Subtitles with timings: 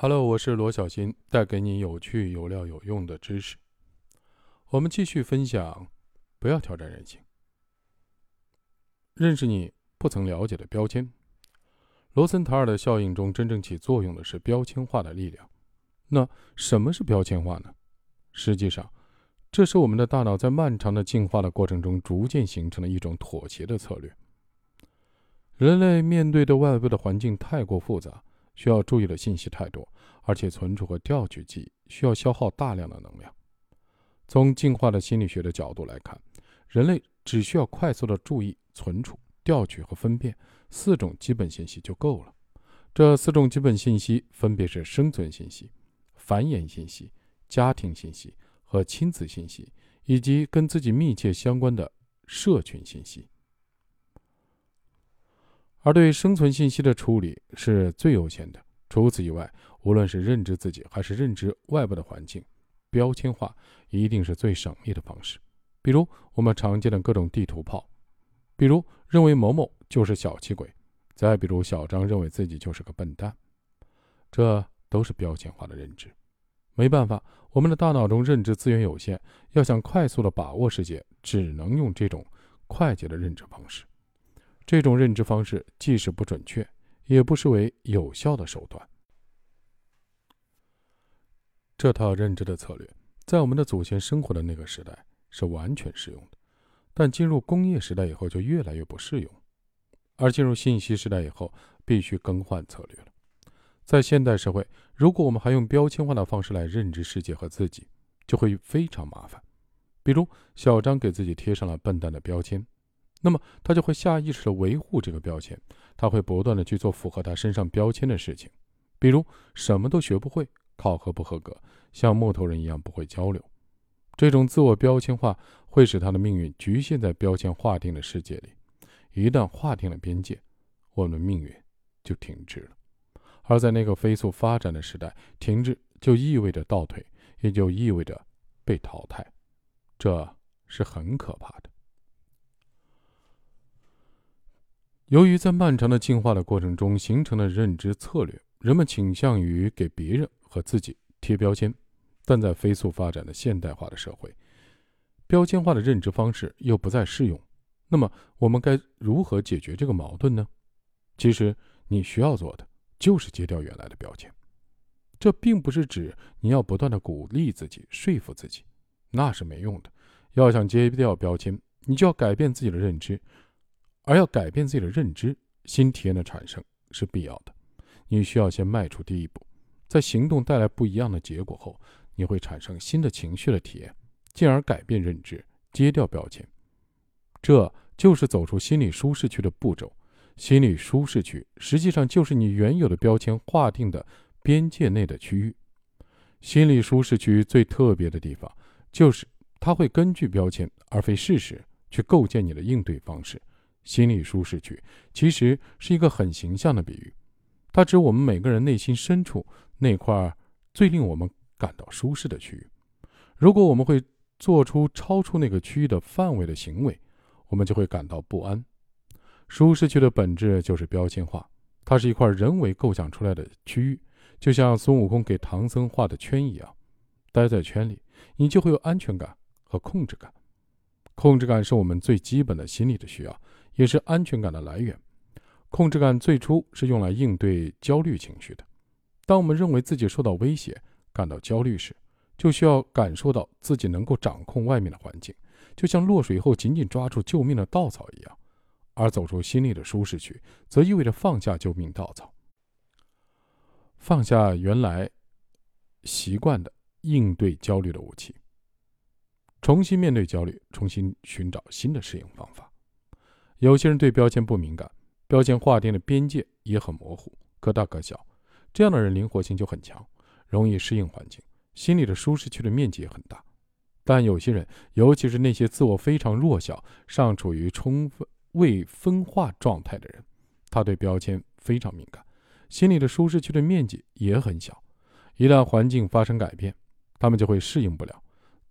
[0.00, 3.56] Hello，我是罗小新，带给你有趣、有料、有用的知识。
[4.68, 5.88] 我们继续分享，
[6.38, 7.18] 不要挑战人性，
[9.14, 11.12] 认识你不曾了解的标签。
[12.12, 15.50] 罗森塔尔的效应中，真正起作用的是标签化的力量。
[16.06, 17.74] 那什么是标签化呢？
[18.30, 18.88] 实际上，
[19.50, 24.14] 这是我们的大脑在漫长的进化的过程中逐渐形成的一种妥协的策略。
[25.56, 28.22] 人类面对的外部的环境太过复杂。
[28.58, 29.88] 需要注意的信息太多，
[30.22, 33.32] 而且存储和调取记忆需要消耗大量的能量。
[34.26, 36.20] 从进化的心理学的角度来看，
[36.66, 40.36] 人类只需要快速的注意、存储、调取和分辨
[40.70, 42.34] 四种基本信息就够了。
[42.92, 45.70] 这四种基本信息分别是生存信息、
[46.16, 47.12] 繁衍信息、
[47.48, 48.34] 家庭信息
[48.64, 49.72] 和亲子信息，
[50.04, 51.92] 以及跟自己密切相关的
[52.26, 53.28] 社群信息。
[55.88, 58.62] 而对生存信息的处理是最优先的。
[58.90, 59.50] 除此以外，
[59.84, 62.44] 无论是认知自己还是认知外部的环境，
[62.90, 63.56] 标签化
[63.88, 65.38] 一定是最省力的方式。
[65.80, 67.88] 比如我们常见的各种地图炮，
[68.54, 70.70] 比如认为某某就是小气鬼，
[71.14, 73.34] 再比如小张认为自己就是个笨蛋，
[74.30, 76.14] 这都是标签化的认知。
[76.74, 79.18] 没办法，我们的大脑中认知资源有限，
[79.52, 82.22] 要想快速的把握世界，只能用这种
[82.66, 83.86] 快捷的认知方式。
[84.68, 86.68] 这种认知方式既是不准确，
[87.06, 88.86] 也不失为有效的手段。
[91.78, 92.86] 这套认知的策略，
[93.24, 96.36] 在我们的祖先生活的那个时代是完全适用的，
[96.92, 99.42] 但进入工业时代以后就越来越不适用，
[100.16, 101.50] 而进入信息时代以后，
[101.86, 103.06] 必须更换策略了。
[103.86, 107.88] 在现代社会，如果我们还用标签化的方式来认知世界和自己，
[108.26, 109.42] 就会非常麻烦。
[110.02, 112.66] 比如，小张给自己贴上了笨蛋的标签。
[113.20, 115.60] 那么他就会下意识的维护这个标签，
[115.96, 118.48] 他会不断的去做符合他身上标签的事情，
[118.98, 119.24] 比如
[119.54, 121.60] 什么都学不会，考核不合格，
[121.92, 123.42] 像木头人一样不会交流。
[124.16, 128.50] 这种自我标签化会使他的命运局限在标签划定的世界里，
[129.12, 130.40] 一旦划定了边界，
[130.94, 131.54] 我们命运
[132.02, 132.76] 就停滞了。
[133.42, 137.04] 而在那个飞速发展的时代，停滞就意味着倒退，
[137.40, 138.20] 也就意味着
[138.64, 139.26] 被淘汰，
[139.98, 140.36] 这
[140.66, 141.70] 是很可怕的。
[145.08, 151.72] 由于在漫长的进化的过程中形成的认知策略，人们倾向于给别人和自己贴标签，
[152.26, 154.30] 但在飞速发展的现代化的社会，
[155.26, 157.40] 标签化的认知方式又不再适用。
[157.88, 160.46] 那么，我们该如何解决这个矛盾呢？
[161.16, 164.30] 其实，你需要做的就是揭掉原来的标签。
[165.18, 168.62] 这并不是指你要不断的鼓励自己、说服自己，
[169.10, 169.90] 那是没用的。
[170.34, 173.18] 要想揭掉标签，你就要改变自己的认知。
[174.08, 175.36] 而要改变自己的认知，
[175.66, 177.54] 新体验的产生是必要的。
[178.08, 179.46] 你需要先迈出第一步，
[179.86, 181.78] 在行动带来不一样的结果后，
[182.14, 183.94] 你会产生新的情绪的体验，
[184.32, 186.42] 进而改变认知，揭掉标签。
[187.42, 189.94] 这就是走出心理舒适区的步骤。
[190.38, 194.06] 心理舒适区实际上就是你原有的标签划定的
[194.42, 195.54] 边界内的区域。
[196.40, 198.50] 心理舒适区最特别的地方，
[198.90, 199.26] 就是
[199.60, 203.38] 它会根据标签而非事实去构建你的应对方式。
[203.88, 204.78] 心理舒适区
[205.14, 207.14] 其实是一个很形象的比喻，
[207.72, 209.46] 它指我们每个人内心深处
[209.78, 210.30] 那块
[210.74, 212.66] 最令我们感到舒适的区域。
[213.38, 213.98] 如果我们会
[214.38, 217.00] 做出超出那个区域的范围的行为，
[217.46, 218.62] 我们就会感到不安。
[219.48, 221.48] 舒适区的本质就是标签化，
[221.86, 223.98] 它是一块人为构想出来的区域，
[224.38, 226.76] 就像孙悟空给唐僧画的圈一样。
[227.32, 228.02] 待在圈里，
[228.36, 230.30] 你就会有安全感和控制感。
[231.14, 233.40] 控制感是我们最基本的心理的需要。
[233.78, 234.98] 也是安全感的来源。
[235.70, 238.64] 控制感最初是用来应对焦虑情绪的。
[239.24, 240.76] 当我们认为自己受到威胁、
[241.12, 241.96] 感到焦虑时，
[242.36, 245.32] 就需要感受到自己能够掌控外面的环境，
[245.76, 248.38] 就像落水后紧紧抓住救命的稻草一样。
[248.94, 252.34] 而走出心理的舒适区，则意味着放下救命稻草，
[253.98, 255.08] 放下原来
[256.02, 256.72] 习惯的
[257.02, 258.34] 应对焦虑的武器，
[259.62, 262.67] 重新面对焦虑，重新寻找新的适应方法。
[263.58, 264.88] 有些人对标签不敏感，
[265.26, 268.24] 标签划定的边界也很模糊，可大可小。
[268.72, 270.06] 这样的人灵活性就很强，
[270.46, 271.42] 容易适应环境，
[271.74, 273.42] 心里的舒适区的面积也很大。
[274.04, 280.24] 但有些人，尤其是那些自我非常弱小、尚处于充分未分化状态的人，
[280.70, 282.24] 他对标签非常敏感，
[282.68, 284.80] 心里的舒适区的面积也很小。
[285.36, 286.72] 一旦环境发生改变，
[287.18, 288.22] 他们就会适应不了。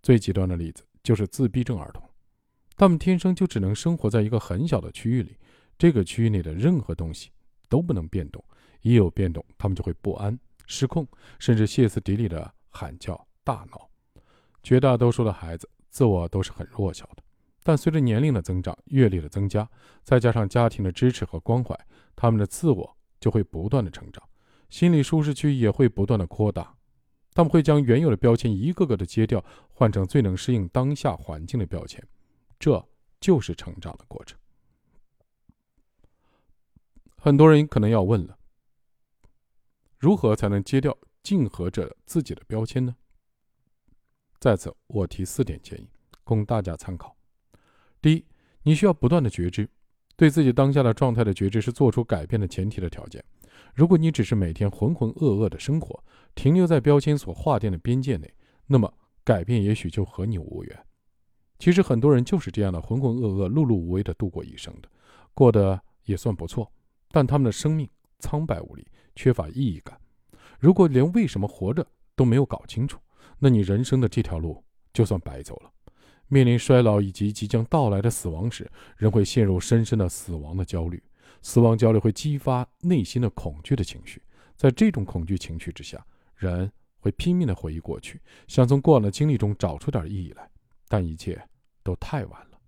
[0.02, 2.07] 最极端的例子就是自闭症儿童。
[2.78, 5.36] 他们天生就只能生活在一个很小的区域里，
[5.76, 7.28] 这个区域内的任何东西
[7.68, 8.42] 都不能变动，
[8.82, 11.04] 一有变动，他们就会不安，失控，
[11.40, 13.90] 甚至歇斯底里的喊叫、大闹。
[14.62, 17.22] 绝大多数的孩子自我都是很弱小的，
[17.64, 19.68] 但随着年龄的增长、阅历的增加，
[20.04, 21.76] 再加上家庭的支持和关怀，
[22.14, 24.22] 他们的自我就会不断的成长，
[24.70, 26.72] 心理舒适区也会不断的扩大。
[27.34, 32.00] 他们会将原有的标签一个个的揭掉，换成最能适应当下环境的标签，
[32.58, 32.88] 这
[33.20, 34.38] 就是成长的过程。
[37.16, 38.38] 很多人可能要问了：
[39.98, 42.94] 如何才能揭掉竞合者自己的标签呢？
[44.38, 45.90] 在此，我提四点建议，
[46.22, 47.16] 供大家参考。
[48.00, 48.24] 第一，
[48.62, 49.68] 你需要不断的觉知，
[50.14, 53.22] 对自己当下的状态的觉知是做出改变的前提的条件。
[53.74, 56.04] 如果你只是每天浑浑噩噩的生活，
[56.36, 58.32] 停留在标签所划定的边界内，
[58.66, 58.92] 那么
[59.24, 60.86] 改变也许就和你无缘。
[61.58, 64.88] 其实很多人就是这样的浑浑噩噩、碌碌无为的度过一生的，
[65.34, 66.70] 过得也算不错，
[67.10, 67.88] 但他们的生命
[68.20, 69.98] 苍白无力，缺乏意义感。
[70.58, 72.98] 如果连为什么活着都没有搞清楚，
[73.38, 74.62] 那你人生的这条路
[74.92, 75.70] 就算白走了。
[76.28, 81.02] 面临衰老以及即将到来的死亡时，人会陷入深深的死亡的焦虑。
[81.40, 84.20] 死亡焦虑会激发内心的恐惧的情绪，
[84.56, 86.04] 在这种恐惧情绪之下，
[86.36, 90.50] 人会拼命的回忆过去，想从过往的经历中找出点意义来，
[90.88, 91.40] 但一切
[91.82, 92.58] 都太晚了。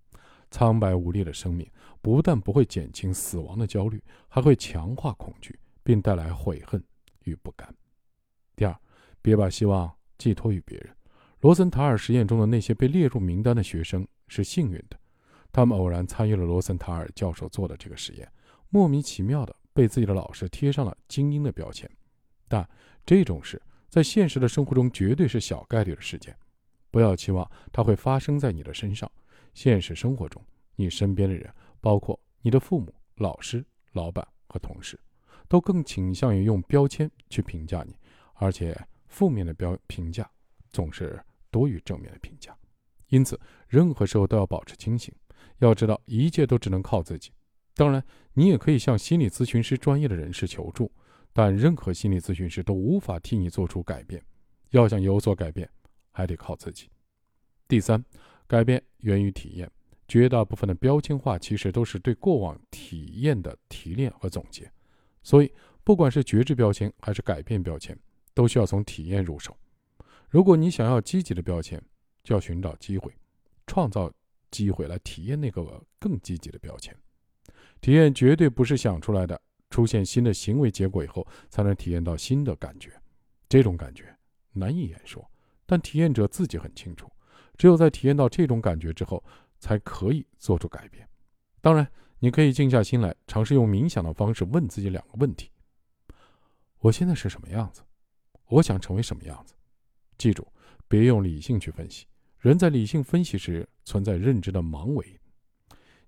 [0.49, 1.69] 苍白无力的生命
[2.01, 6.83] 不但不会减轻死亡的焦虑，还会强化恐惧，并带来悔恨
[7.23, 7.73] 与不甘。
[8.55, 8.75] 第二，
[9.21, 10.95] 别把希望寄托于别人。
[11.39, 14.99] 罗森塔尔实验中的那些被列入名单的学生是幸运的，
[15.51, 18.31] 他们偶然参与了罗森塔尔教授做的这个实验。
[18.69, 21.89] 莫名其妙的被自己的老师贴上了精英的标签，
[22.47, 22.67] 但
[23.05, 26.35] 这种事在现实的生活中绝对是小概率的事件，
[26.91, 29.09] 不要期望它会发生在你的身上。
[29.53, 30.41] 现实生活中，
[30.75, 34.99] 你身边的人，包括你的父母、老师、老板和同事，
[35.47, 37.95] 都更倾向于用标签去评价你，
[38.35, 40.29] 而且负面的标评价
[40.71, 42.55] 总是多于正面的评价。
[43.09, 45.13] 因此，任何时候都要保持清醒，
[45.59, 47.31] 要知道一切都只能靠自己。
[47.75, 48.01] 当然，
[48.33, 50.89] 你也可以向心理咨询师专业的人士求助，
[51.33, 54.23] 但任何心理咨询师都无法替你做出改变。
[54.69, 55.69] 要想有所改变，
[56.11, 56.89] 还得靠自己。
[57.67, 58.03] 第三，
[58.47, 59.69] 改变源于体验。
[60.07, 64.69] 绝大部分的标签化其实都是对过往体验的提炼和总结。
[65.23, 65.49] 所以，
[65.85, 67.97] 不管是觉知标签还是改变标签，
[68.33, 69.55] 都需要从体验入手。
[70.27, 71.81] 如果你想要积极的标签，
[72.25, 73.09] 就要寻找机会，
[73.67, 74.11] 创造
[74.49, 76.93] 机会来体验那个更积极的标签。
[77.79, 82.91] 体验绝对不是想出来的，出现新的行为结果以后，才能体验到新的感觉。
[83.47, 84.13] 这种感觉
[84.51, 85.25] 难以言说，
[85.71, 87.09] 但体验者自己很清楚。
[87.57, 89.23] 只有在体验到这种感觉之后，
[89.57, 91.07] 才可以做出改变。
[91.61, 91.89] 当然，
[92.19, 95.49] 你可以静下心来，尝试用冥想的方式问自己两个问题：
[96.79, 97.83] 我现在是什么样子？
[98.47, 99.53] 我想成为什么样子？
[100.17, 100.45] 记住，
[100.89, 102.05] 别用理性去分析。
[102.39, 105.21] 人在理性分析时，存在认知的盲维。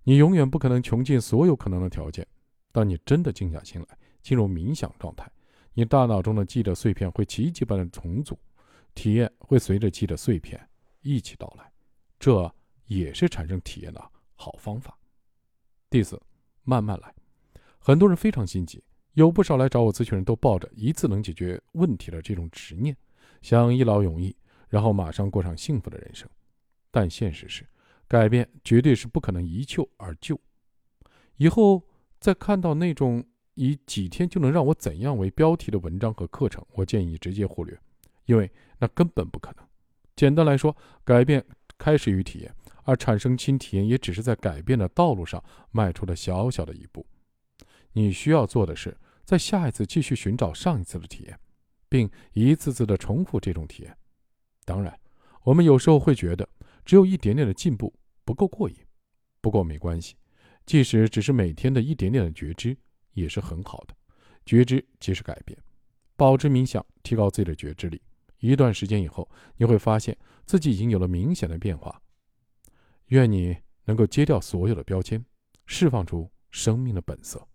[0.03, 2.27] 你永远不可能穷尽所有可能的条件。
[2.73, 5.31] 当你真的静下心来，进入冥想状态，
[5.73, 8.37] 你大脑中的记忆碎片会奇迹般的重组，
[8.93, 10.69] 体验会随着记忆碎片
[11.01, 11.71] 一起到来。
[12.19, 12.53] 这
[12.85, 14.97] 也是产生体验的好方法。
[15.89, 16.21] 第四，
[16.63, 17.13] 慢慢来。
[17.79, 22.95] 很多人非常心急，有不少来找我咨询人都抱着一次能解决问题的这种执念，
[23.41, 24.35] 想一劳永逸，
[24.69, 26.29] 然后马上过上幸福的人生。
[26.91, 27.67] 但现实是。
[28.05, 30.39] 改变绝对是不可能一蹴而就。
[31.37, 31.81] 以后
[32.19, 37.75] 再看到那种以几天就能让我怎样为标题的文章和课程，我建议直接忽略，
[38.25, 39.67] 因为那根本不可能。
[40.15, 41.43] 简单来说，改变
[41.77, 47.05] 开始于体验，而产生新体验也只是在改变的道路上迈出了小小的一步。
[47.93, 51.39] 你需要做的是，在下一次继续寻找上一次的体验，
[51.89, 53.97] 并一次次的重复这种体验。
[54.65, 54.97] 当然，
[55.43, 56.47] 我们有时候会觉得
[56.85, 57.93] 只有一点点的进步。
[58.25, 58.77] 不够过瘾，
[59.41, 60.15] 不过没关系，
[60.65, 62.73] 即使只是每天的一点点的觉知，
[63.11, 63.93] 也是很好的。
[64.45, 65.59] 觉知即是改变，
[66.15, 68.01] 保持冥想，提高自己的觉知力。
[68.49, 72.01] 一段时间以后，你会发现自己已经有了明显的变化。
[73.07, 75.23] 愿你能够揭掉所有的标签，
[75.65, 77.47] 释放出生命的本色。